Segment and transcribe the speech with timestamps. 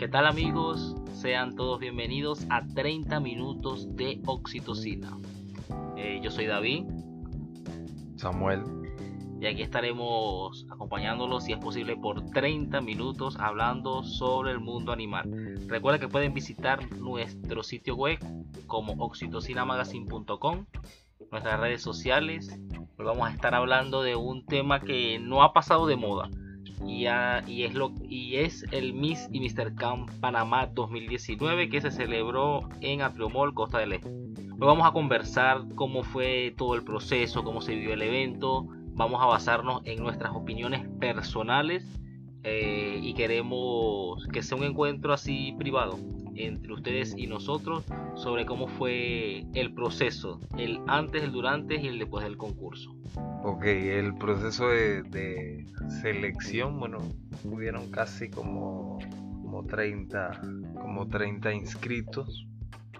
[0.00, 0.96] ¿Qué tal amigos?
[1.12, 5.14] Sean todos bienvenidos a 30 minutos de oxitocina.
[5.98, 6.86] Eh, yo soy David.
[8.16, 8.62] Samuel.
[9.42, 15.58] Y aquí estaremos acompañándolos, si es posible, por 30 minutos hablando sobre el mundo animal.
[15.66, 18.18] Recuerda que pueden visitar nuestro sitio web
[18.66, 20.64] como oxitocinamagazine.com,
[21.30, 22.58] nuestras redes sociales.
[22.96, 26.30] Hoy vamos a estar hablando de un tema que no ha pasado de moda
[26.86, 29.74] y, es lo, y es el Miss y Mr.
[29.74, 34.08] Camp Panamá 2019 que se celebró en Atriomol, Costa del Este.
[34.08, 39.22] Hoy vamos a conversar cómo fue todo el proceso, cómo se vivió el evento, vamos
[39.22, 41.86] a basarnos en nuestras opiniones personales
[42.42, 45.98] eh, y queremos que sea un encuentro así privado
[46.44, 51.98] entre ustedes y nosotros sobre cómo fue el proceso, el antes, el durante y el
[51.98, 52.94] después del concurso.
[53.42, 55.66] Ok, el proceso de,
[56.02, 56.98] selección, bueno,
[57.44, 58.98] hubieron casi como,
[59.42, 60.40] como 30,
[60.74, 62.46] como 30 inscritos.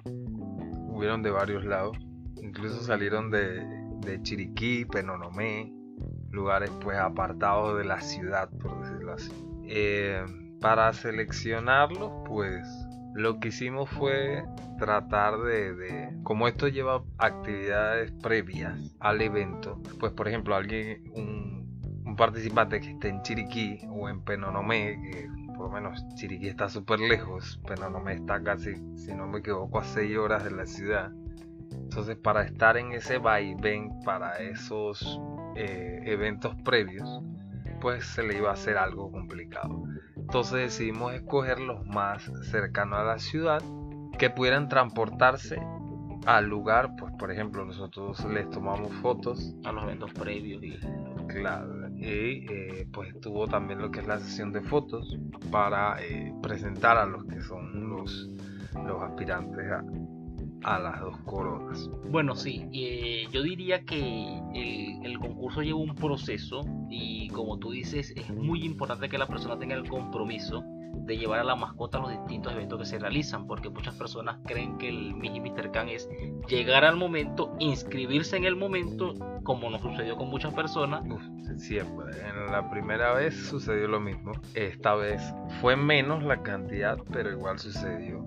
[0.04, 1.96] Hubieron de varios lados.
[2.42, 3.64] Incluso salieron de,
[4.00, 5.72] de Chiriquí, Penonomé,
[6.30, 9.30] lugares pues apartados de la ciudad, por decirlo así.
[9.64, 10.24] Eh,
[10.60, 12.66] para seleccionarlos, pues
[13.14, 14.44] lo que hicimos fue
[14.78, 21.60] tratar de, como esto lleva actividades previas al evento, pues por ejemplo alguien, un,
[22.16, 27.00] participante que esté en Chiriquí o en Penonomé, que por lo menos Chiriquí está súper
[27.00, 31.12] lejos, Penonomé está casi, si no me equivoco, a 6 horas de la ciudad.
[31.72, 35.20] Entonces para estar en ese vaivén, para esos
[35.56, 37.22] eh, eventos previos,
[37.80, 39.82] pues se le iba a hacer algo complicado.
[40.30, 43.60] Entonces decidimos escoger los más cercanos a la ciudad
[44.16, 45.60] que pudieran transportarse
[46.24, 49.56] al lugar, pues por ejemplo nosotros les tomamos fotos.
[49.64, 50.78] A los eventos previos y
[51.26, 55.18] claro y eh, pues tuvo también lo que es la sesión de fotos
[55.50, 58.30] para eh, presentar a los que son los,
[58.86, 59.82] los aspirantes a,
[60.62, 61.88] a las dos coronas.
[62.10, 68.12] Bueno, sí, eh, yo diría que el, concurso lleva un proceso y como tú dices,
[68.16, 70.62] es muy importante que la persona tenga el compromiso
[71.10, 74.38] de llevar a la mascota a los distintos eventos que se realizan, porque muchas personas
[74.46, 75.70] creen que el Mini Mr.
[75.70, 76.08] Can es
[76.48, 81.02] llegar al momento, inscribirse en el momento, como nos sucedió con muchas personas.
[81.56, 85.22] siempre, en la primera vez sucedió lo mismo, esta vez
[85.60, 88.26] fue menos la cantidad, pero igual sucedió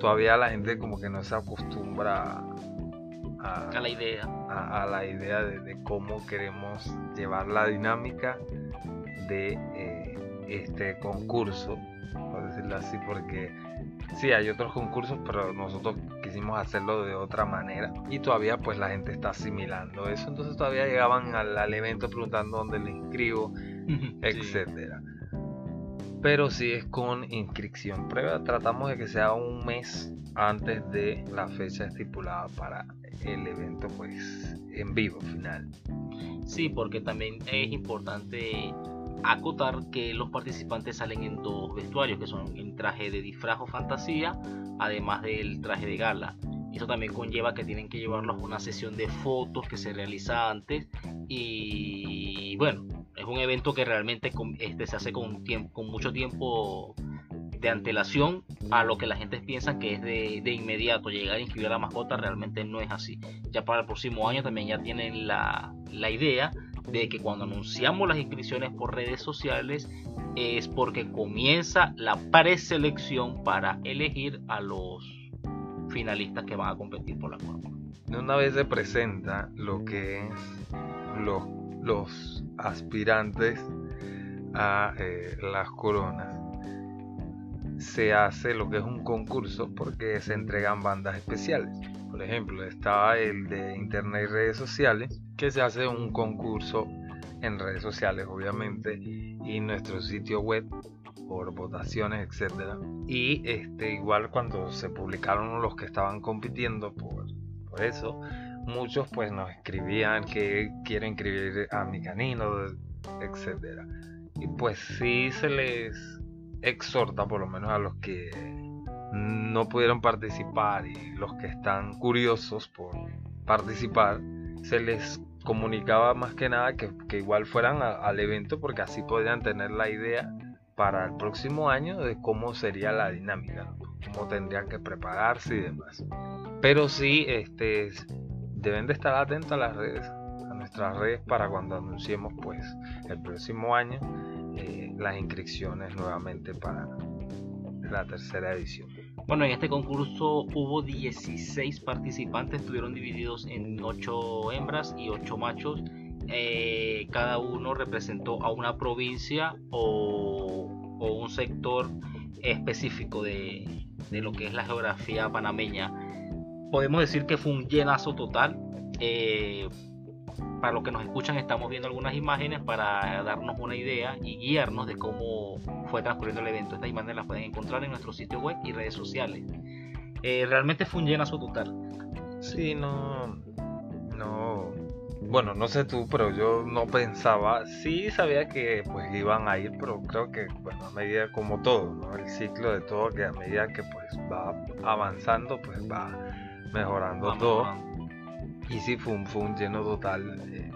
[0.00, 2.42] todavía la gente como que no se acostumbra
[3.38, 4.24] a, la idea.
[4.48, 8.36] A, la idea de, cómo queremos llevar la dinámica
[9.28, 11.78] de eh, este concurso,
[12.12, 13.54] por decirlo así, porque
[14.20, 18.88] sí hay otros concursos, pero nosotros quisimos hacerlo de otra manera y todavía pues la
[18.88, 23.52] gente está asimilando eso, entonces todavía llegaban al, evento preguntando dónde le inscribo,
[24.22, 25.00] etcétera
[26.22, 28.42] pero si es con inscripción previa.
[28.44, 32.86] Tratamos de que sea un mes antes de la fecha estipulada para
[33.24, 35.68] el evento pues en vivo final.
[36.46, 38.74] Sí, porque también es importante
[39.22, 43.66] acotar que los participantes salen en dos vestuarios, que son el traje de disfraz o
[43.66, 44.38] fantasía,
[44.78, 46.36] además del traje de gala.
[46.72, 50.50] Eso también conlleva que tienen que llevarlos a una sesión de fotos que se realiza
[50.50, 50.88] antes
[51.28, 52.99] y bueno,
[53.30, 55.42] un evento que realmente este, se hace con,
[55.74, 56.94] mucho tiempo
[57.58, 61.66] de antelación a lo que la gente piensa que es de, inmediato llegar a inscribir
[61.66, 63.20] a la mascota realmente no es así
[63.50, 66.50] ya para el próximo año también ya tienen la, la idea
[66.88, 69.88] de que cuando anunciamos las inscripciones por redes sociales
[70.36, 75.04] es porque comienza la preselección para elegir a los
[75.90, 77.70] finalistas que van a competir por la corona.
[78.08, 80.34] Una vez se presenta lo que es
[81.18, 81.42] los,
[81.82, 83.60] los aspirantes
[84.54, 86.36] a eh, las coronas,
[87.78, 91.74] se hace lo que es un concurso porque se entregan bandas especiales.
[92.10, 96.86] Por ejemplo, estaba el de internet y redes sociales, que se hace un concurso
[97.40, 100.66] en redes sociales, obviamente, y nuestro sitio web
[101.30, 102.76] por votaciones, etcétera.
[103.06, 107.26] Y este, igual cuando se publicaron los que estaban compitiendo por,
[107.70, 108.20] por eso,
[108.66, 112.66] muchos pues nos escribían que quieren inscribir a mi canino,
[113.20, 113.86] etcétera.
[114.36, 116.20] Y pues sí se les
[116.62, 118.30] exhorta, por lo menos a los que
[119.12, 122.92] no pudieron participar y los que están curiosos por
[123.44, 124.20] participar,
[124.62, 129.70] se les comunicaba más que nada que, igual fueran al evento porque así podrían tener
[129.70, 130.32] la idea
[130.76, 133.74] para el próximo año de cómo sería la dinámica,
[134.12, 136.04] cómo tendrían que prepararse y demás.
[136.60, 137.90] Pero sí, este,
[138.60, 142.64] deben de estar atentos a las redes, a nuestras redes para cuando anunciemos pues
[143.08, 143.98] el próximo año
[144.56, 146.86] eh, las inscripciones nuevamente para
[147.90, 148.88] la tercera edición.
[149.26, 155.82] Bueno, en este concurso hubo 16 participantes, estuvieron divididos en 8 hembras y 8 machos.
[156.28, 160.68] Eh, cada uno representó a una provincia o,
[161.00, 161.90] un sector
[162.42, 165.92] específico de, lo que es la geografía panameña.
[166.70, 168.58] Podemos decir que fue un llenazo total.
[168.98, 169.68] Eh,
[170.60, 174.86] para los que nos escuchan estamos viendo algunas imágenes para darnos una idea y guiarnos
[174.86, 175.58] de cómo
[175.90, 176.74] fue transcurriendo el evento.
[176.74, 179.42] Estas imágenes las pueden encontrar en nuestro sitio web y redes sociales.
[180.22, 181.74] Eh, realmente fue un llenazo total.
[182.40, 183.38] Sí, no,
[184.16, 184.70] no,
[185.22, 189.72] bueno, no sé tú, pero yo no pensaba, sí sabía que pues iban a ir,
[189.78, 192.16] pero creo que, bueno, a medida como todo, ¿no?
[192.16, 196.10] El ciclo de todo, que a medida que pues va avanzando, pues va
[196.72, 197.66] mejorando todo.
[198.68, 200.70] Y sí, fue un, fue un lleno total eh,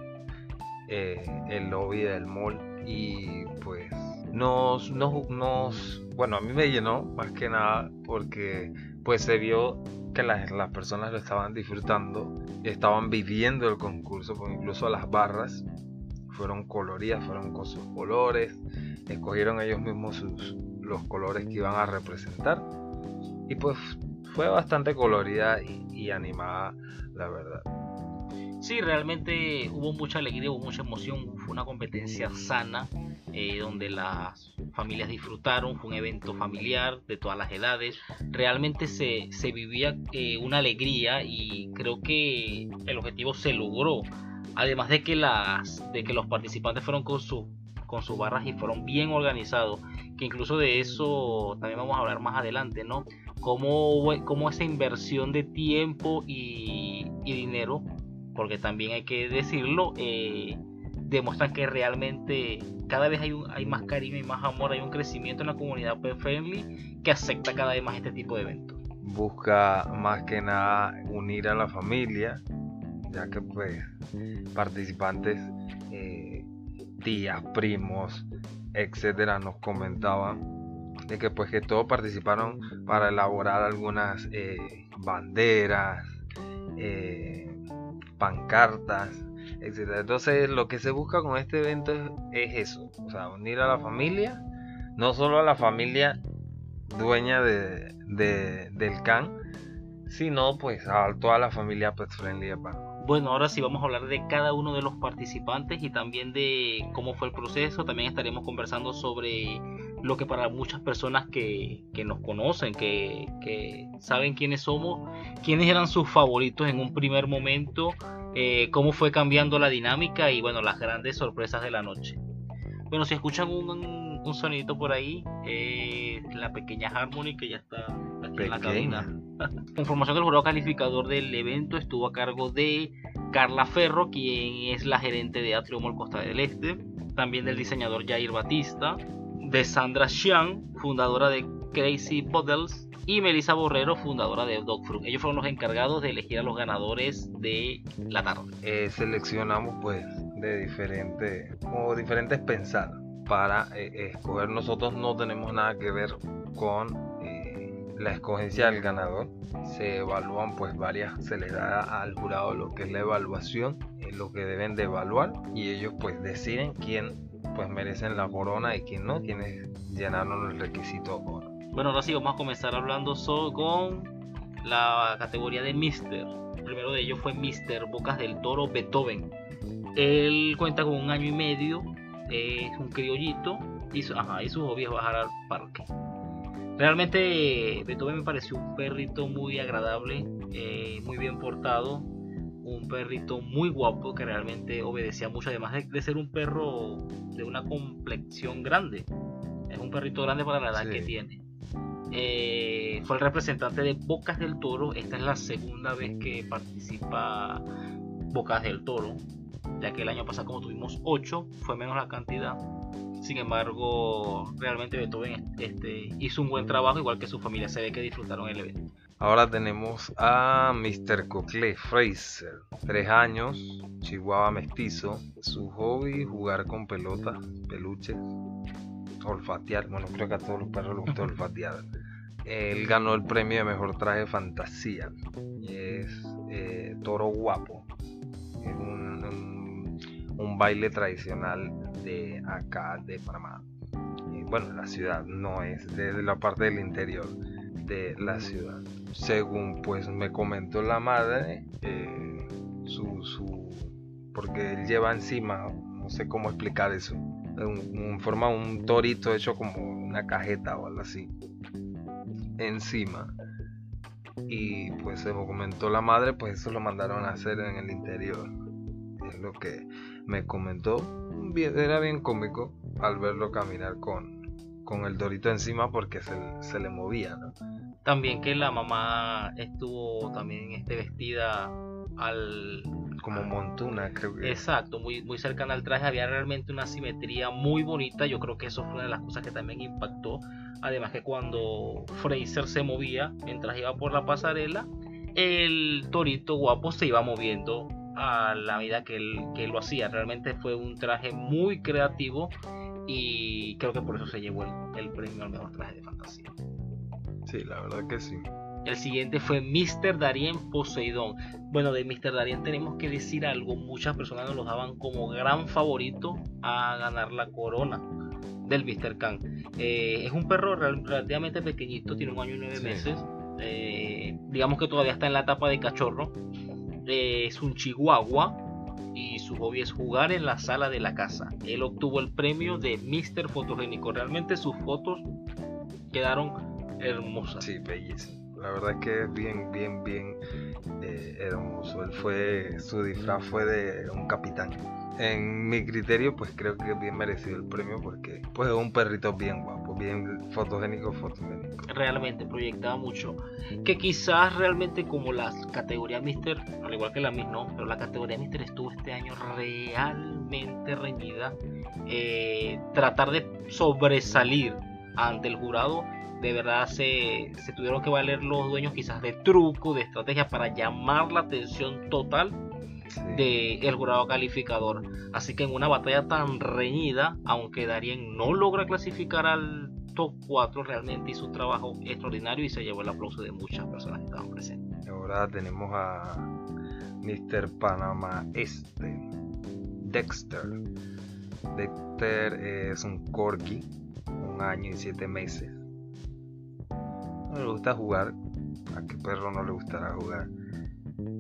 [0.88, 2.58] eh, el lobby del mall.
[2.87, 3.91] Y pues
[4.32, 8.73] nos, nos, bueno, a mí me llenó más que nada porque
[9.05, 9.82] pues se vio
[10.14, 15.64] que las, las personas lo estaban disfrutando, estaban viviendo el concurso, pues incluso las barras
[16.31, 18.58] fueron coloridas, fueron con sus colores,
[19.08, 22.62] escogieron ellos mismos sus, los colores que iban a representar.
[23.49, 23.76] Y pues
[24.35, 26.75] fue bastante colorida y animada,
[27.14, 27.62] la verdad.
[28.61, 32.88] Sí, realmente hubo mucha alegría, hubo mucha emoción, fue una competencia sana
[33.32, 37.99] eh, donde las familias disfrutaron, fue un evento familiar de todas las edades,
[38.31, 44.02] realmente se, se vivía eh, una alegría y creo que el objetivo se logró,
[44.55, 47.49] además de que, las, de que los participantes fueron con, su,
[47.87, 49.81] con sus barras y fueron bien organizados,
[50.17, 53.05] que incluso de eso también vamos a hablar más adelante, ¿no?
[53.41, 57.83] Cómo, cómo esa inversión de tiempo y, dinero
[58.35, 60.57] porque también hay que decirlo, eh,
[60.95, 62.59] demuestran que realmente
[62.89, 66.01] cada vez hay, hay más cariño y más amor, hay un crecimiento en la comunidad
[66.01, 68.79] pet friendly que acepta cada vez más este tipo de eventos.
[69.01, 72.41] Busca más que nada unir a la familia,
[73.13, 73.85] ya que pues
[74.55, 75.41] participantes,
[75.93, 76.45] eh,
[77.03, 78.27] tías, primos,
[78.75, 86.06] etcétera, nos comentaban de que pues que todos participaron para elaborar algunas eh, banderas,
[88.19, 89.11] pancartas,
[89.61, 89.91] etc.
[90.00, 91.93] Entonces lo que se busca con este evento
[92.32, 94.41] es, eso, o sea, unir a la familia,
[94.97, 96.20] no solo a la familia
[96.99, 99.31] dueña de, del can,
[100.09, 102.56] sino pues a toda la familia pet friendly de
[103.06, 106.89] Bueno, ahora sí vamos a hablar de cada uno de los participantes y también de
[106.95, 107.85] cómo fue el proceso.
[107.85, 109.61] También estaremos conversando sobre
[110.03, 115.06] lo que para muchas personas que, nos conocen, que, saben quiénes somos,
[115.43, 117.91] quiénes eran sus favoritos en un primer momento,
[118.35, 122.17] eh, cómo fue cambiando la dinámica y bueno, las grandes sorpresas de la noche.
[122.89, 123.69] Bueno, si escuchan un,
[124.25, 127.87] un sonidito por ahí, eh, la pequeña Harmony que ya está
[128.39, 129.21] en la cabina.
[129.77, 132.93] Información del jurado calificador del evento estuvo a cargo de
[133.33, 136.79] Carla Ferro, quien es la gerente de Atrium Mall Costa del Este,
[137.15, 138.97] también del diseñador Jair Batista,
[139.41, 145.05] de Sandra Xiang, fundadora de Crazy Bottles, y Melissa Borrero, fundadora de Dogfruit.
[145.05, 148.53] Ellos fueron los encargados de elegir a los ganadores de la tarde.
[148.63, 150.05] Eh, seleccionamos pues
[150.37, 152.91] de diferentes, como diferentes pensar
[153.29, 154.49] para eh, escoger.
[154.49, 156.11] Nosotros no tenemos nada que ver
[156.56, 157.14] con
[157.98, 159.29] la escogencia del ganador.
[159.77, 163.79] Se evalúan pues varias, se les da al jurado lo que es la evaluación,
[164.13, 168.82] lo que deben de evaluar y ellos pues deciden quién pues merecen la corona y
[168.82, 174.03] quien no, quienes llenaron el requisito Bueno, ahora sí vamos a comenzar hablando solo con
[174.65, 176.27] la categoría de Mister.
[176.56, 179.31] El primero de ellos fue Mister Bocas del Toro Beethoven.
[179.96, 181.82] Él cuenta con un año y medio,
[182.31, 183.58] es un criollito
[183.93, 185.84] y, su, ajá, y su hobby es bajar al parque.
[186.77, 193.69] Realmente Beethoven me pareció un perrito muy agradable, eh, muy bien portado, un perrito muy
[193.69, 199.05] guapo que realmente obedecía mucho, además de, ser un perro de una complexión grande.
[199.71, 201.41] Es un perrito grande para la edad que tiene.
[202.11, 204.95] Eh, fue el representante de Bocas del Toro.
[204.95, 207.63] Esta es la segunda vez que participa
[208.33, 209.15] Bocas del Toro,
[209.81, 212.57] ya que el año pasado como tuvimos 8, fue menos la cantidad.
[213.25, 217.71] Sin embargo, realmente Beethoven este, hizo un buen trabajo, igual que su familia.
[217.71, 218.93] Se ve que disfrutaron el evento.
[219.19, 221.27] Ahora tenemos a Mr.
[221.27, 222.53] Cocle Fraser,
[222.87, 225.23] 3 años, chihuahua mestizo.
[225.41, 228.17] Su hobby, jugar con pelotas, peluches,
[229.25, 229.89] olfatear.
[229.89, 231.83] Bueno, creo que a todos los perros les gusta olfatear.
[232.45, 235.11] Él ganó el premio de mejor traje fantasía.
[235.67, 237.87] Es eh, toro guapo.
[238.63, 238.94] Es un,
[240.36, 241.70] baile tradicional
[242.03, 243.62] de acá de Panamá
[244.55, 247.26] bueno, la ciudad, no es de la parte del interior
[247.86, 248.81] de la ciudad.
[249.12, 252.48] Según pues me comentó la madre, eh,
[252.84, 253.70] su, su,
[254.32, 257.14] porque él lleva encima, no sé cómo explicar eso,
[257.58, 261.29] en, forma un torito hecho como una cajeta o algo así,
[262.58, 263.34] encima.
[264.48, 267.91] Y pues se me comentó la madre, pues eso lo mandaron a hacer en el
[267.91, 268.48] interior.
[269.26, 269.86] Es lo que
[270.27, 270.97] me comentó.
[271.57, 276.89] Era bien cómico al verlo caminar con, con el dorito encima porque se, se le
[276.89, 277.53] movía, ¿no?
[278.03, 281.71] También que la mamá estuvo también este, vestida
[282.19, 282.83] al
[283.23, 287.83] como montuna creo que exacto muy muy cercana al traje había realmente una simetría muy
[287.83, 290.39] bonita yo creo que eso fue una de las cosas que también impactó
[290.83, 294.87] además que cuando Fraser se movía mientras iba por la pasarela
[295.35, 300.55] el torito guapo se iba moviendo a la medida que él, que lo hacía realmente
[300.55, 302.49] fue un traje muy creativo
[303.06, 306.53] y creo que por eso se llevó el, el premio al mejor traje de fantasía
[307.47, 308.37] Sí, la verdad que sí.
[308.85, 310.19] El siguiente fue Mr.
[310.19, 311.37] Darien Poseidón.
[311.73, 312.33] Bueno, de Mr.
[312.33, 313.77] Darien tenemos que decir algo.
[313.77, 318.01] Muchas personas nos lo daban como gran favorito a ganar la corona
[318.67, 319.17] del Mr.
[319.19, 319.41] Khan.
[319.79, 323.25] Eh, es un perro relativamente pequeñito, tiene un año y nueve meses.
[323.61, 326.33] Eh, digamos que todavía está en la etapa de cachorro.
[327.06, 328.56] Eh, es un chihuahua
[329.15, 331.49] y su hobby es jugar en la sala de la casa.
[331.67, 333.49] Él obtuvo el premio de Mr.
[333.49, 334.13] Fotogénico.
[334.13, 335.20] Realmente sus fotos
[336.13, 336.53] quedaron
[337.01, 337.61] hermosa.
[337.61, 338.44] Sí, bellísimo.
[338.61, 340.37] La verdad es que es bien, bien, bien
[341.03, 342.03] eh, hermoso.
[342.03, 344.70] Él fue, su disfraz fue de un capitán.
[345.19, 348.93] En mi criterio, pues creo que es bien merecido el premio porque pues es un
[348.93, 351.85] perrito bien guapo, bien fotogénico, fotogénico.
[351.94, 353.37] Realmente proyectaba mucho.
[353.85, 357.99] Que quizás realmente como la categoría Mister, al igual que la Miss no, pero la
[357.99, 361.55] categoría Mister estuvo este año realmente reñida.
[362.06, 364.75] Eh, tratar de sobresalir
[365.17, 366.05] ante el jurado
[366.44, 371.33] de verdad se, tuvieron que valer los dueños quizás de truco, de estrategia para llamar
[371.33, 372.53] la atención total
[373.37, 375.03] del el jurado calificador.
[375.33, 380.85] Así que en una batalla tan reñida, aunque Darien no logra clasificar al top 4,
[380.85, 384.51] realmente hizo un trabajo extraordinario y se llevó el aplauso de muchas personas que estaban
[384.51, 385.09] presentes.
[385.09, 386.37] Ahora tenemos a
[387.23, 387.79] Mr.
[387.79, 389.19] Panamá Este,
[390.05, 390.63] Dexter.
[391.77, 393.83] Dexter es un corgi,
[394.27, 395.71] un año y siete meses
[397.55, 398.35] no le gusta jugar,
[398.97, 400.49] a qué perro no le gustará jugar.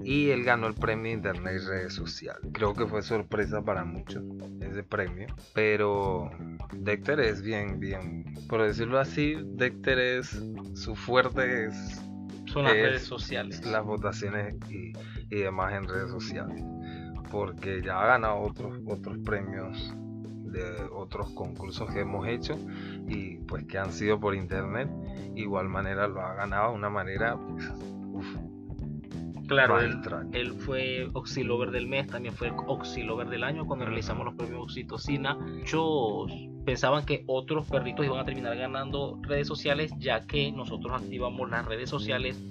[0.04, 2.40] Y él ganó el premio de Internet y redes sociales.
[2.52, 4.22] Creo que fue sorpresa para muchos
[4.60, 5.26] ese premio.
[5.52, 6.30] Pero
[6.72, 8.24] Dexter es bien, bien.
[8.48, 10.42] Por decirlo así, Dexter es.
[10.74, 12.00] Su fuerte es.
[12.46, 13.64] Son las redes sociales.
[13.66, 14.92] Las votaciones y,
[15.30, 16.62] y demás en redes sociales.
[17.30, 19.92] Porque ya ha ganado otros, otros premios
[20.44, 22.56] de otros concursos que hemos hecho
[23.08, 24.88] y pues que han sido por internet
[25.34, 27.64] igual manera lo ha ganado de una manera pues,
[29.54, 34.62] Claro, él, fue Oxilover del mes, también fue Oxilover del año cuando realizamos los premios
[34.64, 35.34] Oxitocina.
[35.34, 36.32] Muchos
[36.64, 41.64] pensaban que otros perritos iban a terminar ganando redes sociales, ya que nosotros activamos las
[41.66, 42.42] redes sociales,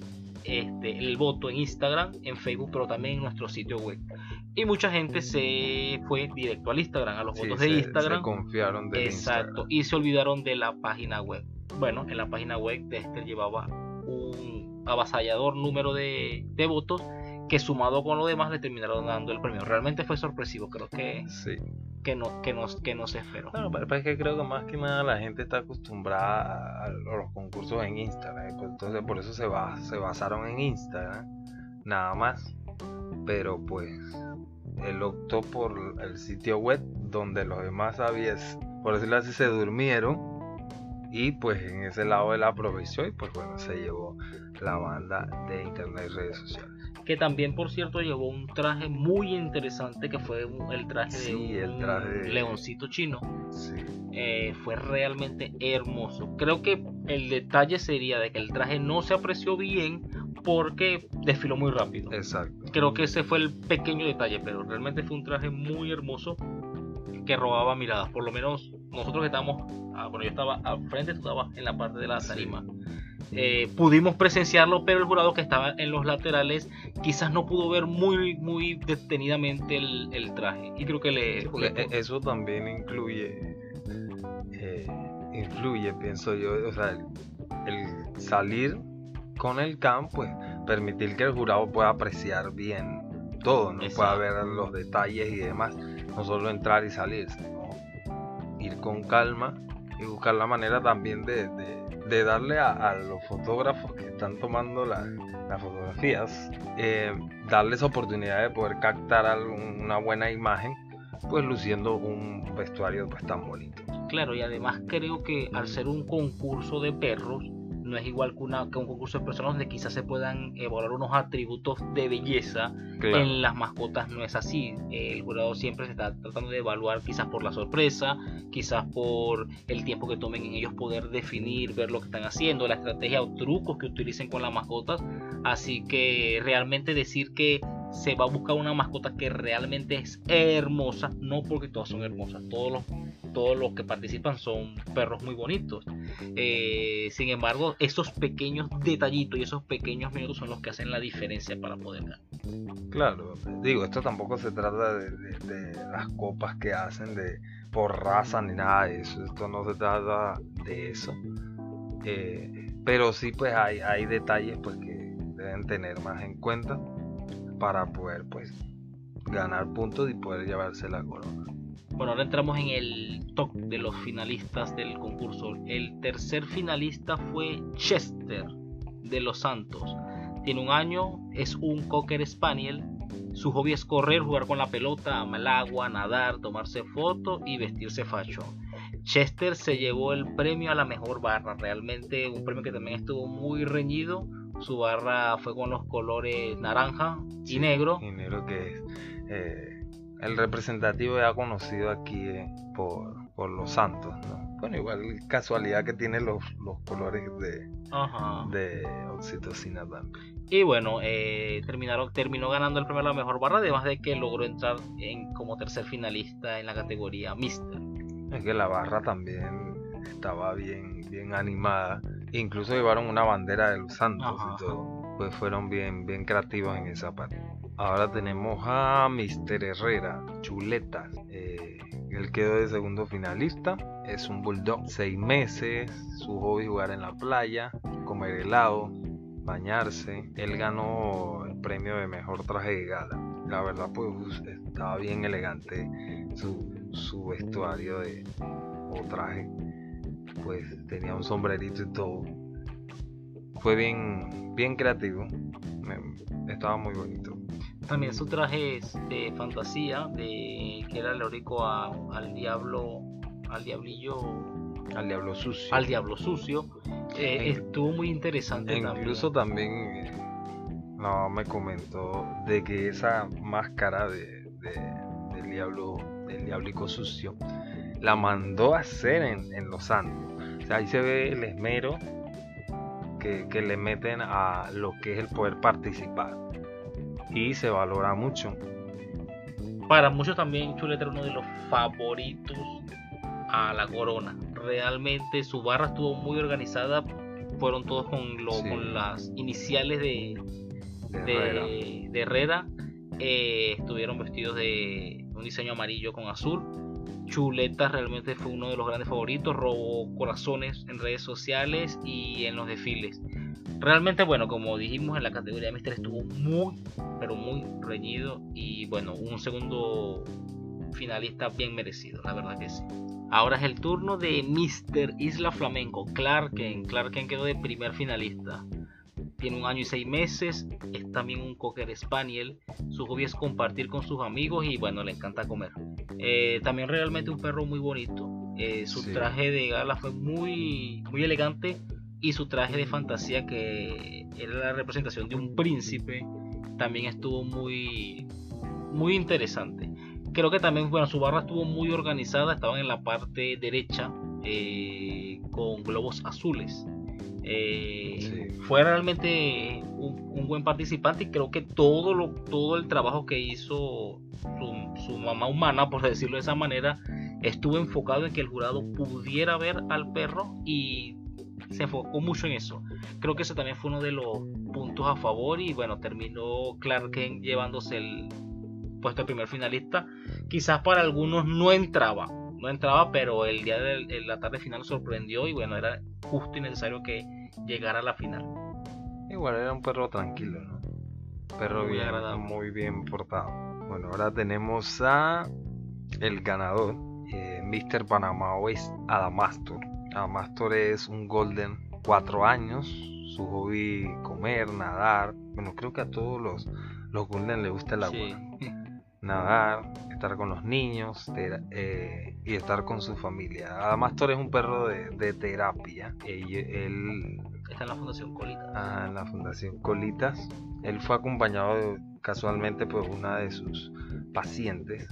[0.46, 4.00] este, el voto en Instagram, en Facebook, pero también en nuestro sitio web.
[4.56, 8.20] Y mucha gente se fue directo al Instagram, a los votos de Instagram.
[8.20, 11.44] Se confiaron de Exacto, y se olvidaron de la página web.
[11.80, 13.68] Bueno, en la página web de este llevaba
[14.06, 17.04] un avasallador número de, votos
[17.50, 19.62] que sumado con lo demás le terminaron dando el premio.
[19.62, 21.58] Realmente fue sorpresivo, creo que sí.
[22.04, 23.52] que no que nos que no se esperó.
[23.52, 27.32] Bueno, pero es que creo que más que nada la gente está acostumbrada a los
[27.34, 31.28] concursos en Instagram, entonces por eso se va, se basaron en Instagram,
[31.86, 32.56] nada más.
[33.26, 34.00] Pero pues
[34.86, 38.38] él optó por el sitio web donde los demás habían,
[38.84, 40.34] por decirlo así, se durmieron.
[41.12, 44.18] Y pues en ese lado él aprovechó y pues bueno, se llevó
[44.64, 46.70] la banda de internet y redes sociales.
[47.06, 51.84] Que también, por cierto, llevó un traje muy interesante que fue el traje de un
[51.84, 53.20] el leoncito chino.
[54.14, 56.36] Eh, fue realmente hermoso.
[56.38, 60.04] Creo que el detalle sería de que el traje no se apreció bien
[60.44, 62.12] porque desfiló muy rápido.
[62.14, 62.72] Exacto.
[62.72, 66.38] Creo que ese fue el pequeño detalle, pero realmente fue un traje muy hermoso
[67.26, 68.10] que robaba miradas.
[68.10, 69.64] Por lo menos nosotros que estábamos,
[69.96, 72.64] ah, bueno, yo estaba al frente, tú estabas en la parte de la tarima.
[73.36, 76.70] Eh, pudimos presenciarlo, pero el jurado que estaba en los laterales
[77.02, 80.72] quizás no pudo ver muy, muy detenidamente el, traje.
[80.78, 81.40] Y creo que le.
[81.40, 83.58] E, eso también incluye.
[84.52, 84.88] Eh,
[85.34, 86.68] influye, pienso yo.
[86.68, 86.98] O sea,
[87.66, 88.78] el salir
[89.38, 90.30] con el camp, pues
[90.66, 93.02] permitir que el jurado pueda apreciar bien
[93.44, 97.70] todo, no pueda ver los detalles y demás, no solo entrar y salir, sino
[98.60, 99.54] ir con calma
[100.00, 101.48] y buscar la manera también de,
[102.08, 107.14] de, darle a, los fotógrafos que están tomando las fotografías, eh,
[107.50, 110.74] darles oportunidad de poder captar una buena imagen,
[111.30, 113.82] pues luciendo un vestuario pues tan bonito.
[114.10, 117.44] Claro, y además creo que al ser un concurso de perros,
[117.94, 120.92] no es igual que, una, que un concurso de personas donde quizás se puedan evaluar
[120.92, 122.74] unos atributos de belleza.
[123.02, 124.76] En las mascotas no es así.
[124.92, 128.18] El jurado siempre se está tratando de evaluar quizás por la sorpresa,
[128.52, 132.68] quizás por el tiempo que tomen en ellos poder definir, ver lo que están haciendo,
[132.68, 135.04] la estrategia o trucos que utilicen con las mascotas.
[135.44, 141.12] Así que realmente decir que se va a buscar una mascota que realmente es hermosa,
[141.20, 142.84] no porque todas son hermosas, todos los,
[143.34, 145.86] todos los que participan son perros muy bonitos.
[146.36, 151.00] Eh, sin embargo, esos pequeños detallitos y esos pequeños minutos son los que hacen la
[151.00, 152.20] diferencia para poder ganar.
[152.90, 157.40] Claro, digo, esto tampoco se trata de, las copas que hacen de
[157.72, 161.14] por raza ni nada de eso, esto no se trata de eso.
[162.06, 166.80] Eh, pero sí pues hay, hay detalles pues que deben tener más en cuenta
[167.60, 168.54] para poder pues
[169.26, 171.46] ganar puntos y poder llevarse la corona.
[171.94, 175.54] Bueno, ahora entramos en el top de los finalistas del concurso.
[175.68, 178.46] El tercer finalista fue Chester
[179.04, 179.96] de Los Santos.
[180.44, 182.84] Tiene un año, es un Cocker Spaniel.
[183.34, 187.58] Su hobby es correr, jugar con la pelota, amar el agua, nadar, tomarse fotos y
[187.58, 188.46] vestirse fashion.
[189.04, 193.28] Chester se llevó el premio a la mejor barra, realmente un premio que también estuvo
[193.28, 194.28] muy reñido
[194.64, 198.00] su barra fue con los colores naranja y negro.
[198.02, 198.84] Y negro que es
[199.30, 199.73] eh,
[200.24, 204.14] el representativo ya conocido aquí eh, por, los santos.
[204.60, 206.44] Bueno, igual casualidad que tiene los,
[206.86, 207.70] colores de,
[208.52, 210.34] de oxitocina también.
[210.50, 214.16] Y bueno, eh, terminaron, terminó ganando el premio a la mejor barra, además de que
[214.16, 217.82] logró entrar en, como tercer finalista en la categoría Mister.
[218.32, 219.76] Es que la barra también
[220.06, 222.02] estaba bien, bien animada
[222.34, 225.16] Incluso llevaron una bandera de los santos y todo.
[225.18, 227.40] Pues fueron bien, bien creativos en esa parte.
[227.78, 231.10] Ahora tenemos a Mister Herrera, Chuleta.
[231.30, 231.80] Eh,
[232.12, 233.78] él quedó de segundo finalista.
[234.06, 235.92] Es un bulldog, seis meses.
[236.18, 237.72] Su hobby jugar en la playa,
[238.06, 238.90] comer helado,
[239.44, 240.30] bañarse.
[240.36, 243.20] Él ganó el premio de mejor traje de gala.
[243.48, 245.90] La verdad, pues estaba bien elegante
[246.36, 249.48] su, su vestuario de, o traje
[250.44, 252.24] pues tenía un sombrerito y todo.
[253.60, 255.26] Fue bien, bien creativo.
[256.48, 257.43] estaba muy bonito.
[257.88, 263.02] También su traje de fantasía, de que era leórico al diablo,
[263.50, 264.18] al diablillo,
[264.96, 265.74] al diablo sucio.
[265.76, 266.66] Al diablo sucio.
[267.18, 268.78] Eh, estuvo muy interesante.
[268.78, 270.12] incluso también, eh,
[270.98, 274.50] no, me comentó de que esa máscara de,
[275.34, 277.36] del diablo, del diablico sucio,
[278.00, 279.90] la mandó a hacer en, Los.
[279.90, 281.98] O sea, ahí se ve el esmero
[283.20, 286.36] que, le meten a lo que es el poder participar.
[287.34, 288.56] Y se valora mucho.
[289.88, 292.58] Para muchos también Chuleta era uno de los favoritos
[293.50, 294.38] a la corona.
[294.54, 297.04] Realmente su barra estuvo muy organizada.
[297.60, 300.36] Fueron todos con, con las iniciales de,
[301.26, 302.66] de, Herrera.
[303.20, 306.84] Eh, estuvieron vestidos de un diseño amarillo con azul
[307.26, 312.56] Chuleta realmente fue uno de los grandes favoritos, robó corazones en redes sociales y en
[312.56, 313.22] los desfiles.
[313.84, 316.76] Realmente, bueno, como dijimos en la categoría de Mister estuvo muy,
[317.20, 320.24] pero muy reñido y bueno, un segundo
[320.94, 322.82] finalista bien merecido, la verdad que sí.
[323.30, 325.16] Ahora es el turno de Mr.
[325.20, 326.86] Isla Flamenco, Clarken.
[326.86, 328.64] Clarken quedó de primer finalista
[329.44, 333.90] tiene un año y seis meses, es también un cocker spaniel, su hobby es compartir
[333.90, 335.72] con sus amigos y bueno, le encanta comer.
[336.18, 341.26] Eh, también realmente un perro muy bonito, eh, su traje de gala fue muy, muy
[341.26, 341.76] elegante
[342.24, 346.26] y su traje de fantasía que era la representación de un príncipe
[346.78, 348.26] también estuvo muy,
[348.94, 349.90] muy interesante.
[350.32, 354.10] Creo que también, bueno, su barra estuvo muy organizada, estaban en la parte derecha
[354.46, 356.88] eh, con globos azules.
[357.44, 363.38] Eh, fue realmente un, buen participante y creo que todo, lo, todo el trabajo que
[363.38, 364.22] hizo
[365.06, 367.00] su, mamá humana, por decirlo de esa manera,
[367.42, 371.18] estuvo enfocado en que el jurado pudiera ver al perro y
[371.74, 372.84] se enfocó mucho en eso.
[373.20, 374.40] Creo que ese también fue uno de los
[374.74, 378.30] puntos a favor y bueno, terminó Clark Kent llevándose el
[379.02, 380.06] puesto de primer finalista.
[380.50, 385.48] Quizás para algunos no entraba, no entraba, pero el día de la tarde final sorprendió
[385.48, 387.26] y bueno, era justo y necesario que
[387.66, 388.46] llegara a la final.
[389.30, 390.82] Igual era un perro tranquilo, ¿no?
[391.58, 393.50] Perro muy bien, muy bien portado.
[393.88, 395.48] Bueno, ahora tenemos a
[396.20, 396.96] el ganador
[397.34, 398.06] eh, Mr.
[398.06, 399.93] Panamá es Adamastor.
[400.14, 402.88] Adamastor es un Golden 4 años.
[403.36, 405.34] Su hobby comer, nadar.
[405.34, 406.70] Bueno, creo que a todos los,
[407.12, 408.40] los Golden les gusta el agua.
[409.22, 413.74] Nadar, estar con los niños eh, y estar con su familia.
[413.78, 416.14] Adamastor es un perro de, terapia.
[416.26, 418.72] él está en la Fundación Colitas.
[418.76, 420.50] Ah, en la Fundación Colitas.
[420.84, 423.94] Él fue acompañado casualmente por una de sus
[424.34, 425.08] pacientes.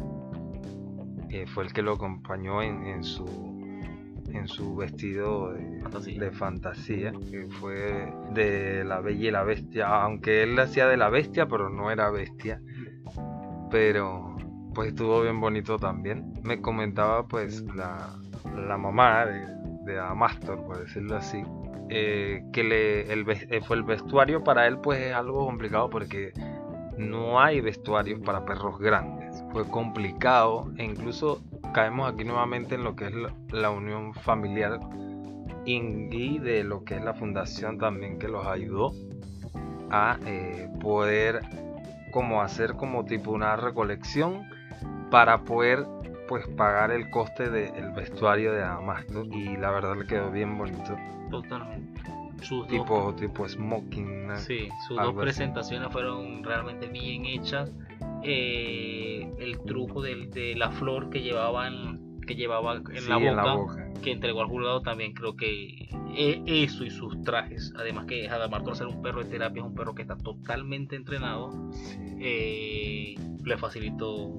[1.54, 3.26] fue el que lo acompañó en, su
[4.34, 7.12] en su vestido de fantasía.
[7.30, 11.70] que fue de la Bella y la Bestia, aunque él hacía de la bestia, pero
[11.70, 12.62] no era bestia.
[13.70, 14.36] Pero
[14.74, 16.34] pues estuvo bien bonito también.
[16.44, 18.16] Me comentaba pues la,
[18.56, 19.46] la mamá de,
[19.86, 21.44] de Amastor, por decirlo así,
[21.90, 26.32] eh, que le, el, eh, fue el vestuario para él pues es algo complicado porque
[26.98, 29.21] no hay vestuarios para perros grandes.
[29.52, 31.42] Fue complicado e incluso
[31.74, 33.14] caemos aquí nuevamente en lo que es
[33.52, 34.80] la, unión familiar
[35.66, 38.92] y de lo que es la fundación también que los ayudó
[39.90, 41.42] a eh, poder
[42.12, 44.50] como hacer como tipo una recolección
[45.10, 45.86] para poder
[46.28, 50.96] pues pagar el coste del vestuario de Amastor y la verdad le quedó bien bonito.
[51.30, 52.02] Totalmente.
[52.70, 54.30] tipo, tipo smoking.
[54.38, 57.70] Sí, sus dos presentaciones fueron realmente bien hechas.
[58.24, 64.42] Eh, el truco de, la flor que llevaban que llevaba en, la, boca, que entregó
[64.42, 69.02] al jurado también creo que e, eso y sus trajes además que Adamartor ser un
[69.02, 71.50] perro de terapia es un perro que está totalmente entrenado
[72.20, 74.36] eh, le facilitó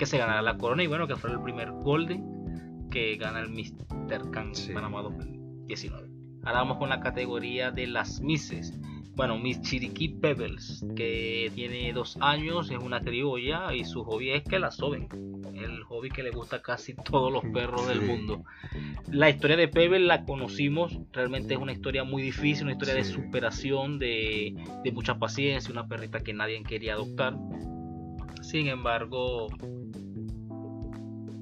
[0.00, 3.50] que se ganara la corona y bueno, que fue el primer Golden que gana el
[3.50, 4.30] Mr.
[4.30, 6.08] Khan Panamá 2019.
[6.42, 8.72] Ahora vamos con la categoría de las Misses.
[9.14, 14.44] Bueno, Miss Chiriquí Pebbles, que tiene dos años, es una criolla y su hobby es
[14.44, 15.08] que la soben.
[15.54, 18.42] El hobby que le gusta a casi todos los perros del mundo.
[19.10, 23.04] La historia de Pebbles la conocimos, realmente es una historia muy difícil, una historia de
[23.04, 27.36] superación, de, de mucha paciencia, una perrita que nadie quería adoptar.
[28.40, 29.48] Sin embargo,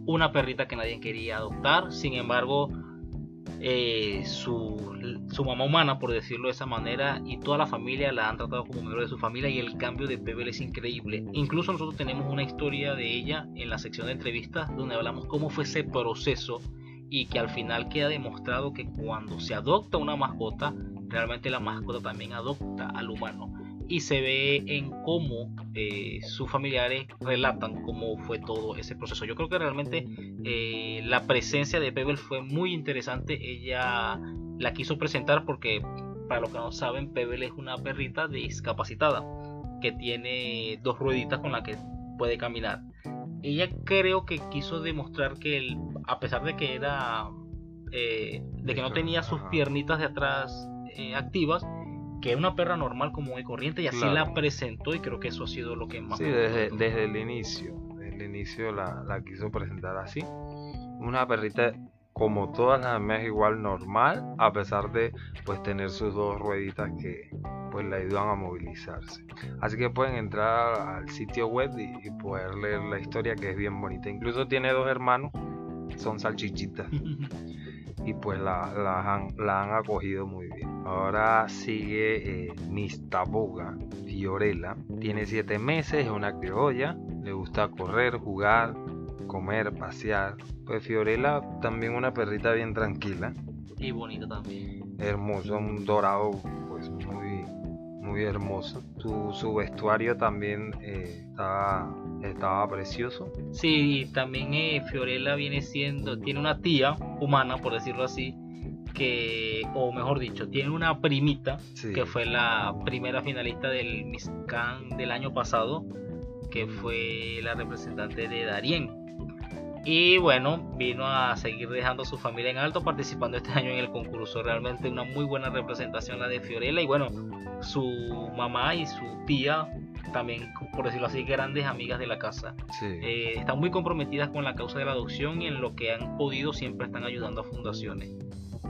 [0.06, 1.92] una perrita que nadie quería adoptar.
[1.92, 2.70] Sin embargo,
[3.60, 4.76] eh, su,
[5.32, 8.64] su, mamá humana, por decirlo de esa manera, y toda la familia la han tratado
[8.64, 11.24] como miembro de su familia y el cambio de Pebble es increíble.
[11.32, 15.50] Incluso nosotros tenemos una historia de ella en la sección de entrevistas donde hablamos cómo
[15.50, 16.60] fue ese proceso
[17.10, 20.74] y que al final queda demostrado que cuando se adopta una mascota,
[21.08, 23.57] realmente la mascota también adopta al humano
[23.88, 29.24] y se ve en cómo eh, sus familiares relatan cómo fue todo ese proceso.
[29.24, 30.06] Yo creo que realmente
[30.44, 33.38] eh, la presencia de Pebble fue muy interesante.
[33.40, 34.20] Ella
[34.58, 35.80] la quiso presentar porque,
[36.28, 39.24] para los que no saben, Pebble es una perrita discapacitada
[39.80, 41.76] que tiene dos rueditas con las que
[42.18, 42.82] puede caminar.
[43.42, 47.30] Ella creo que quiso demostrar que a pesar de que era
[47.92, 50.68] eh, de que no tenía sus piernitas de atrás
[51.14, 51.64] activas,
[52.20, 55.28] que es una perra normal como de corriente y así la presentó y creo que
[55.28, 59.02] eso ha sido lo que más sí desde, desde el inicio desde el inicio la,
[59.06, 60.20] la, quiso presentar así.
[61.00, 61.72] Una perrita
[62.12, 65.12] como todas las demás igual normal a pesar de
[65.44, 67.30] pues tener sus dos rueditas que
[67.70, 69.24] pues la ayudan a movilizarse.
[69.60, 73.56] Así que pueden entrar al sitio web y, y poder leer la historia que es
[73.56, 74.08] bien bonita.
[74.08, 75.32] Incluso tiene dos hermanos
[75.96, 76.86] son salchichitas
[78.08, 80.82] y pues la, la, han, la han acogido muy bien.
[80.86, 82.54] Ahora sigue eh,
[83.10, 84.76] Taboga Fiorella.
[84.98, 86.96] Tiene 7 meses, es una criolla.
[87.22, 88.74] Le gusta correr, jugar,
[89.26, 90.36] comer, pasear.
[90.64, 93.34] Pues Fiorella también una perrita bien tranquila.
[93.76, 94.96] Y bonita también.
[94.98, 96.30] Hermoso, un dorado
[96.70, 97.44] pues muy,
[98.00, 98.82] muy hermoso.
[98.96, 101.86] Su, su vestuario también eh, está
[102.22, 103.32] estaba precioso.
[103.52, 108.34] Sí, también eh, Fiorella viene siendo, tiene una tía humana, por decirlo así,
[108.94, 111.58] que, o mejor dicho, tiene una primita,
[111.94, 115.84] que fue la primera finalista del Miss Can del año pasado,
[116.50, 118.98] que fue la representante de Darien.
[119.84, 123.78] Y bueno, vino a seguir dejando a su familia en alto, participando este año en
[123.78, 124.42] el concurso.
[124.42, 126.82] Realmente una muy buena representación la de Fiorella.
[126.82, 127.08] Y bueno,
[127.62, 129.66] su mamá y su tía
[130.12, 132.54] también, por decirlo así, grandes amigas de la casa.
[132.82, 136.16] Eh, están muy comprometidas con la causa de la adopción y en lo que han
[136.16, 138.14] podido siempre están ayudando a fundaciones.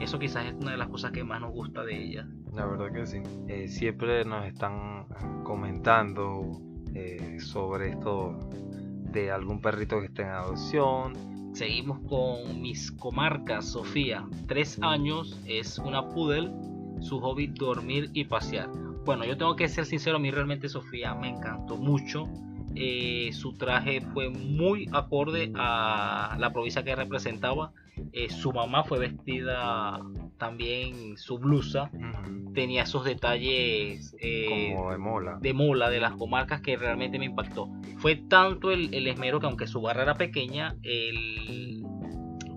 [0.01, 2.27] Eso quizás es una de las cosas que más nos gusta de ellas.
[2.55, 3.19] La verdad que sí.
[3.49, 5.07] Eh, siempre nos están
[5.45, 6.61] comentando
[6.95, 8.39] eh, sobre esto
[9.13, 11.15] de algún perrito que esté en adopción.
[11.55, 16.53] Seguimos con mis comarcas, Sofía, tres años, es una poodle,
[17.01, 18.69] su hobby dormir y pasear
[19.05, 22.29] bueno, yo tengo que ser sincero, a mí realmente Sofía me encantó mucho.
[22.75, 27.73] eh, su traje fue muy acorde a la provincia que representaba.
[28.13, 30.01] Eh, su mamá fue vestida
[30.37, 31.91] también, su blusa
[32.55, 35.39] tenía esos detalles eh, Como de mola.
[35.41, 37.69] de mola de las comarcas que realmente me impactó.
[37.99, 41.83] Fue tanto el, esmero que aunque su barra era pequeña, el,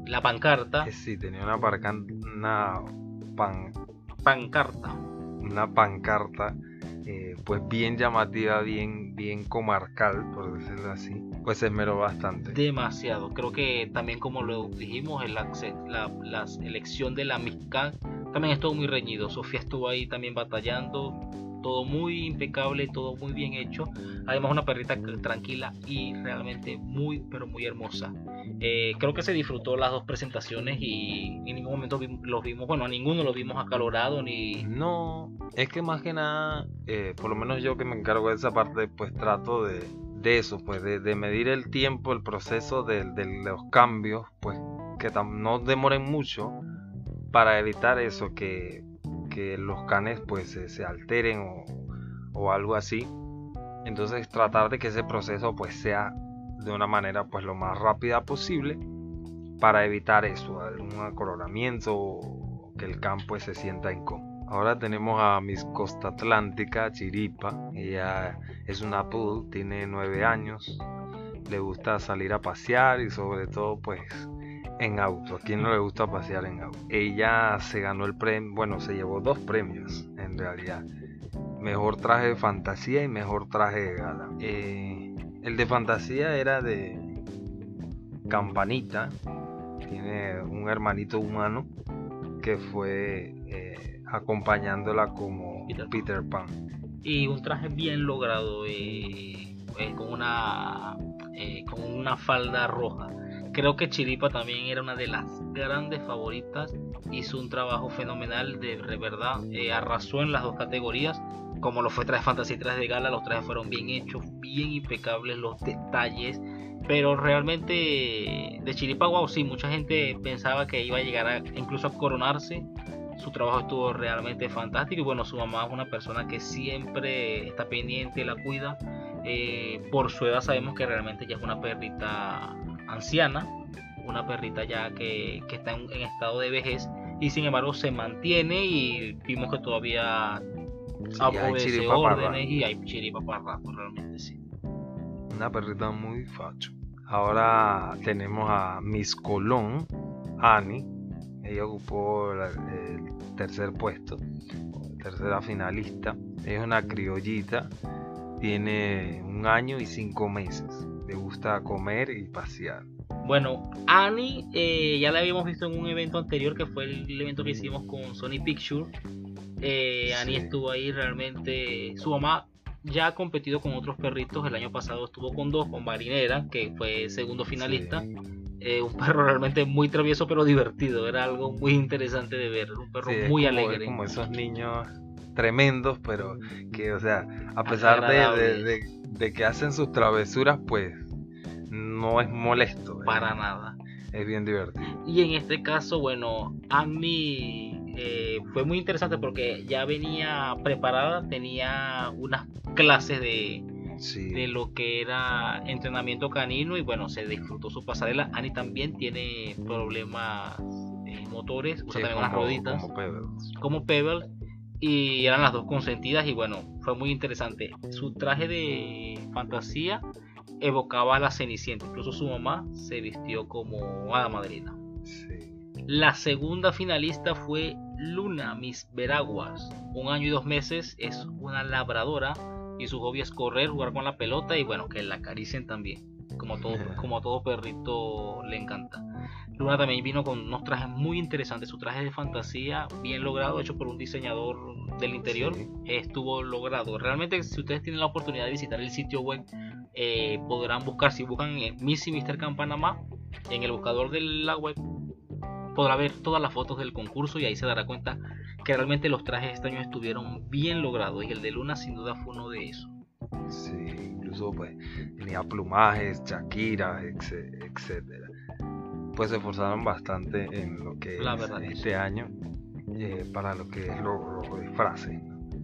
[0.06, 0.90] la pancarta...
[0.92, 2.82] sí, tenía una, una
[3.36, 3.72] pan,
[4.24, 4.96] pancarta.
[5.42, 6.56] Una pancarta
[7.06, 12.52] eh, pues bien llamativa, bien, bien comarcal, por decirlo así, pues se esmeró bastante.
[12.54, 13.34] Demasiado.
[13.34, 15.52] Creo que también como lo dijimos, el la,
[16.24, 17.94] la, elección de la amistad
[18.32, 19.30] también estuvo muy reñido.
[19.30, 21.14] Sofía estuvo ahí también batallando
[21.62, 23.86] todo muy impecable, todo muy bien hecho.
[24.28, 28.14] Además una perrita tranquila y realmente muy, pero muy hermosa.
[28.60, 32.86] Eh, creo que se disfrutó las dos presentaciones y en ningún momento los vimos, bueno,
[32.86, 34.64] a ninguno los vimos acalorado ni...
[34.64, 38.36] No, es que más que nada, eh, por lo menos yo que me encargo de
[38.36, 39.84] esa parte, pues trato de,
[40.22, 44.58] de eso, pues de, medir el tiempo, el proceso de, de los cambios, pues
[45.00, 46.52] que no demoren mucho
[47.32, 48.84] para evitar eso, que
[49.32, 51.66] que los canes pues se, alteren
[52.34, 53.08] o, algo así.
[53.86, 56.14] Entonces tratar de que ese proceso pues sea
[56.64, 58.78] de una manera pues lo más rápida posible
[59.60, 64.32] para evitar eso, algún acoloramiento o que el campo pues, se sienta incómodo.
[64.48, 67.72] Ahora tenemos a Miss Costa Atlántica, Chiripa.
[67.74, 70.78] Ella es una poodle, tiene nueve años.
[71.50, 74.02] Le gusta salir a pasear y sobre todo pues
[74.82, 75.36] en auto.
[75.36, 76.80] ¿A quién no le gusta pasear en auto?
[76.90, 80.84] Ella se ganó el premio, bueno, se llevó dos premios en realidad.
[81.60, 84.30] Mejor traje de fantasía y mejor traje de gala.
[84.40, 87.00] Eh, el de fantasía era de
[88.28, 89.10] Campanita.
[89.88, 91.68] Tiene un hermanito humano
[92.42, 96.48] que fue eh, acompañándola como Peter, Pan.
[97.04, 99.56] Y un traje bien logrado, eh,
[99.96, 100.98] con, una,
[101.70, 103.12] con una falda roja
[103.54, 106.74] Creo que Chiripa también era una de las grandes favoritas.
[107.12, 109.42] Hizo un trabajo fenomenal, de, verdad.
[109.52, 111.22] Eh, arrasó en las dos categorías.
[111.60, 114.72] Como lo fue Traje Fantasy y Traje de Gala, los trajes fueron bien hechos, bien
[114.72, 116.40] impecables los detalles.
[116.88, 121.88] Pero realmente de Chiripa, wow, sí, mucha gente pensaba que iba a llegar a, incluso
[121.88, 122.64] a coronarse.
[123.18, 125.02] Su trabajo estuvo realmente fantástico.
[125.02, 128.78] Y bueno, su mamá es una persona que siempre está pendiente, la cuida.
[129.26, 132.56] Eh, por su edad sabemos que realmente ya es una perrita
[132.92, 133.48] anciana,
[134.06, 139.14] una perrita ya que, está en, estado de vejez y sin embargo se mantiene y
[139.26, 140.42] vimos que todavía
[141.10, 144.40] sí, obedece órdenes y hay chiripa para rato, realmente sí.
[145.36, 146.72] Una perrita muy facho.
[147.08, 149.86] Ahora tenemos a Miss Colón,
[150.40, 150.86] Annie.
[151.44, 154.18] Ella ocupó el tercer puesto,
[155.02, 156.16] tercera finalista.
[156.46, 157.70] Es una criollita,
[158.40, 162.84] tiene un año y cinco meses le gusta comer y pasear.
[163.28, 167.44] Bueno, Annie eh, ya la habíamos visto en un evento anterior que fue el evento
[167.44, 168.86] que hicimos con Sony Picture.
[169.60, 171.94] Eh, Annie estuvo ahí realmente.
[171.98, 172.48] Su mamá
[172.84, 174.48] ya ha competido con otros perritos.
[174.48, 178.04] El año pasado estuvo con dos, con Marinera, que fue segundo finalista.
[178.62, 181.10] Eh, un perro realmente muy travieso pero divertido.
[181.10, 182.72] Era algo muy interesante de ver.
[182.72, 183.84] Un perro muy alegre.
[183.86, 184.88] como esos niños
[185.36, 186.38] tremendos, pero
[186.72, 189.01] que, o sea, a pesar de, de,
[189.34, 190.94] que hacen sus travesuras, pues
[191.70, 193.00] no es molesto.
[193.06, 193.78] Para nada.
[194.12, 194.86] Es bien divertido.
[195.08, 202.12] Y en este caso, bueno, Annie eh, fue muy interesante porque ya venía preparada, tenía
[202.14, 203.64] unas clases de,
[204.34, 208.30] de lo que era entrenamiento canino y bueno, se disfrutó su pasarela.
[208.34, 210.60] Annie también tiene problemas
[211.08, 212.82] eh, motores, usa también unas roditas.
[212.82, 213.54] Como Pebbles.
[213.60, 214.30] Como Pebbles
[214.82, 217.72] y eran las dos consentidas y bueno, fue muy interesante.
[217.92, 220.02] Su traje de fantasía
[220.60, 224.76] evocaba a la Cenicienta, incluso su mamá se vistió como hada madrina.
[225.86, 232.34] La segunda finalista fue Luna Miss Veraguas, un año y dos meses, es una labradora
[232.80, 236.28] y su hobby es correr, jugar con la pelota y bueno, que la acaricien también,
[236.38, 239.11] como todo, como a todo perrito le encanta.
[239.62, 241.70] Luna también vino con unos trajes muy interesantes.
[241.70, 244.58] Su traje de fantasía, bien logrado, hecho por un diseñador
[245.00, 246.98] del interior, estuvo logrado.
[246.98, 249.46] Realmente, si ustedes tienen la oportunidad de visitar el sitio web,
[249.94, 252.38] eh, podrán buscar, si buscan Miss y Mr.
[252.38, 253.04] Camp Panamá,
[253.50, 254.76] en el buscador de la web,
[255.76, 258.18] podrá ver todas las fotos del concurso y ahí se dará cuenta
[258.66, 262.16] que realmente los trajes este año estuvieron bien logrados y el de Luna sin duda
[262.16, 262.90] fue uno de esos.
[263.48, 264.76] Sí, incluso pues
[265.18, 268.31] tenía plumajes, Shakira, etcétera
[269.22, 271.24] pues se esforzaron bastante en lo que es
[271.74, 272.28] este año
[272.96, 275.22] eh, para lo que es los lo disfraces.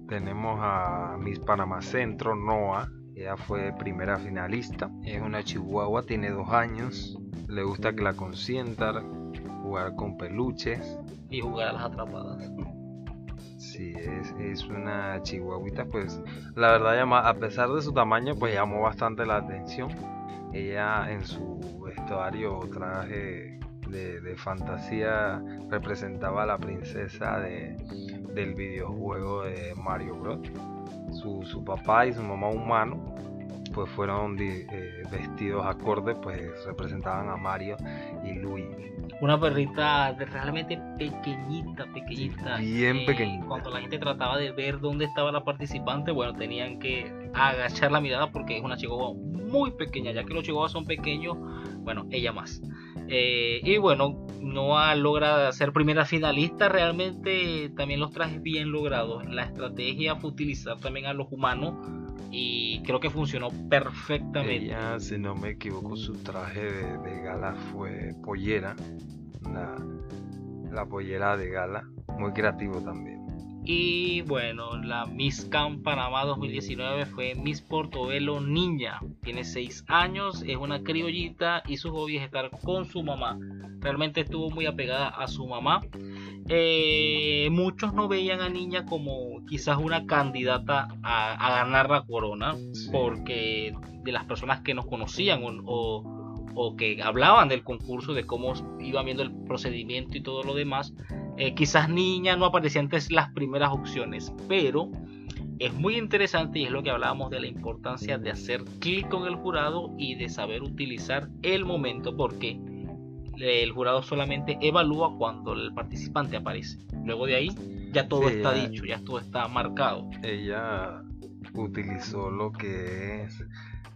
[0.07, 2.87] Tenemos a Miss Panamá Centro, Noah.
[3.15, 4.91] Ella fue primera finalista.
[5.03, 7.17] Es una chihuahua, tiene dos años.
[7.47, 10.99] Le gusta que la consientan, jugar con peluches.
[11.31, 12.51] Y jugar a las atrapadas.
[13.57, 16.21] Sí, es, es una chihuahuita, pues
[16.53, 19.89] la verdad llama, a pesar de su tamaño, pues llamó bastante la atención.
[20.53, 21.76] Ella en su
[22.07, 27.75] vestuario o traje de, fantasía representaba a la princesa de,
[28.33, 30.39] del videojuego de Mario Bros.
[31.11, 33.15] Su, su papá y su mamá humano
[33.73, 37.77] pues fueron eh, vestidos acordes, pues representaban a Mario
[38.23, 38.87] y Luigi.
[39.21, 42.57] Una perrita realmente pequeñita, pequeñita.
[42.57, 43.45] Bien eh, pequeñita.
[43.45, 48.01] Cuando la gente trataba de ver dónde estaba la participante, bueno, tenían que agachar la
[48.01, 49.13] mirada porque es una chihuahua
[49.47, 51.37] muy pequeña, ya que los chihuahuas son pequeños,
[51.87, 52.61] bueno, ella más.
[53.07, 59.25] Eh, y bueno, no logra ser primera finalista, realmente también los trajes bien logrados.
[59.29, 61.75] La estrategia fue utilizar también a los humanos
[62.29, 64.65] y creo que funcionó perfectamente.
[64.65, 68.75] Ella, si no me equivoco, su traje de, gala fue pollera,
[70.69, 71.87] la pollera de gala,
[72.19, 73.26] muy creativo también.
[73.69, 79.01] Y bueno, la Miss Camp Panamá 2019 fue Miss Portobelo Niña.
[79.21, 83.37] Tiene 6 años, es una criollita y su hobby es estar con su mamá.
[83.81, 85.81] Realmente estuvo muy apegada a su mamá.
[86.47, 92.55] Eh, muchos no veían a Niña como quizás una candidata a, ganar la corona,
[92.93, 93.73] porque
[94.05, 96.16] de las personas que nos conocían o,
[96.77, 100.93] que hablaban del concurso, de cómo iban viendo el procedimiento y todo lo demás,
[101.37, 104.89] eh, quizás Niña no aparecía antes las primeras opciones, pero
[105.59, 109.27] es muy interesante y es lo que hablábamos de la importancia de hacer clic con
[109.27, 112.59] el jurado y de saber utilizar el momento, porque
[113.39, 116.79] el jurado solamente evalúa cuando el participante aparece.
[117.05, 117.49] Luego de ahí
[117.91, 120.09] ya todo está dicho, ya todo está marcado.
[120.23, 121.03] Ella
[121.53, 123.43] utilizó lo que es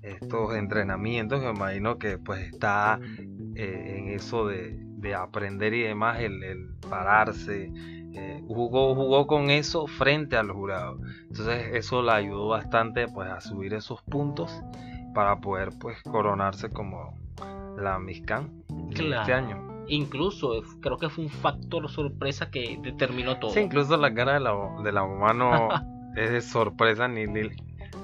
[0.01, 2.99] estos entrenamientos, me imagino que pues está
[3.55, 4.79] eh, en eso de,
[5.15, 7.71] aprender y demás, el, pararse,
[8.13, 10.99] eh, jugó, jugó con eso frente al jurado.
[11.23, 14.61] Entonces eso le ayudó bastante pues a subir esos puntos
[15.13, 17.17] para poder pues coronarse como
[17.77, 19.71] la Miscan este año.
[19.87, 23.51] Incluso eh, creo que fue un factor sorpresa que determinó todo.
[23.51, 25.69] Sí, incluso la cara de la, de la mamá no
[26.15, 27.49] es de sorpresa ni, ni,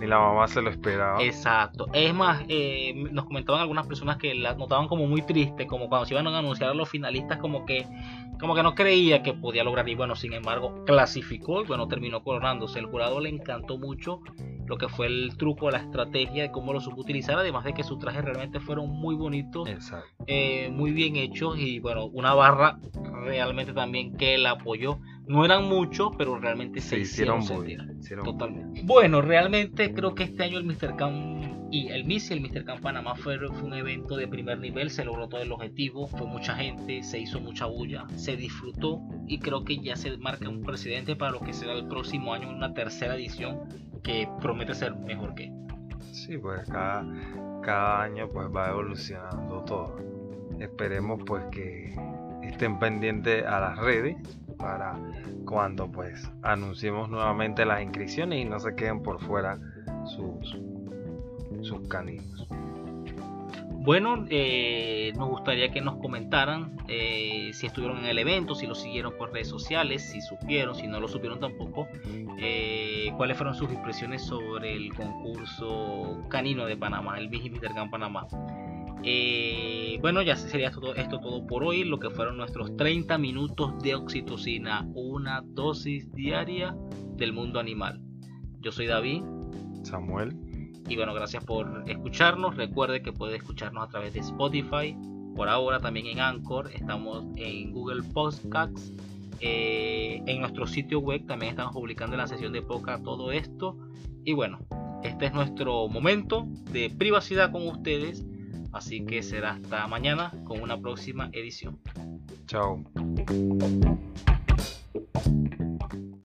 [0.01, 1.23] la mamá se lo esperaba.
[1.23, 1.87] Exacto.
[1.93, 6.05] Es más, eh, nos comentaban algunas personas que la notaban como muy triste, como cuando
[6.05, 7.85] se iban a anunciar a los finalistas, como que
[8.39, 12.23] como que no creía que podía lograr y bueno, sin embargo, clasificó y bueno, terminó
[12.23, 12.79] coronándose.
[12.79, 14.21] El jurado le encantó mucho
[14.67, 17.83] lo que fue el truco, la estrategia de cómo lo supo utilizar, además de que
[17.83, 19.69] sus trajes realmente fueron muy bonitos,
[20.27, 22.77] eh, muy bien hechos y bueno, una barra
[23.23, 24.99] realmente también que la apoyó.
[25.27, 27.79] No eran muchos, pero realmente se, hicieron, sentir.
[28.23, 28.81] Totalmente.
[28.85, 30.95] Bueno, realmente creo que este año el Mr.
[30.95, 32.63] Camp y el Miss y el Mr.
[32.63, 36.25] Camp Panamá fue, fue un evento de primer nivel, se logró todo el objetivo, fue
[36.25, 40.63] mucha gente, se hizo mucha bulla, se disfrutó y creo que ya se marca un
[40.63, 43.59] precedente para lo que será el próximo año, una tercera edición
[44.03, 45.51] que promete ser mejor que.
[46.11, 47.05] Sí, pues cada,
[47.61, 49.97] cada año pues va evolucionando todo.
[50.59, 51.93] Esperemos pues que
[52.43, 54.15] estén pendientes a las redes
[54.57, 54.97] para
[55.45, 59.57] cuando pues anunciemos nuevamente las inscripciones y no se queden por fuera
[60.05, 60.57] sus,
[61.61, 62.47] sus caninos.
[63.87, 68.75] Bueno, eh, nos gustaría que nos comentaran eh, si estuvieron en el evento, si lo
[68.75, 71.87] siguieron por redes sociales, si supieron, si no lo supieron tampoco,
[72.37, 77.89] eh, cuáles fueron sus impresiones sobre el concurso canino de Panamá, el Miss Mr.
[77.89, 78.27] Panamá.
[80.01, 83.95] Bueno, ya sería todo, esto todo por hoy, lo que fueron nuestros 30 minutos de
[83.95, 86.75] oxitocina, una dosis diaria
[87.15, 88.01] del mundo animal.
[88.61, 89.23] Yo soy David.
[89.83, 90.35] Samuel.
[90.89, 92.55] Y bueno, gracias por escucharnos.
[92.55, 94.95] Recuerde que puede escucharnos a través de Spotify.
[95.35, 96.69] Por ahora también en Anchor.
[96.73, 98.93] Estamos en Google Podcasts.
[99.39, 103.77] Eh, en nuestro sitio web también estamos publicando en la sesión de poca todo esto.
[104.23, 104.59] Y bueno,
[105.03, 108.25] este es nuestro momento de privacidad con ustedes.
[108.77, 111.79] Así que será hasta mañana con una próxima edición.
[112.45, 112.83] Chao.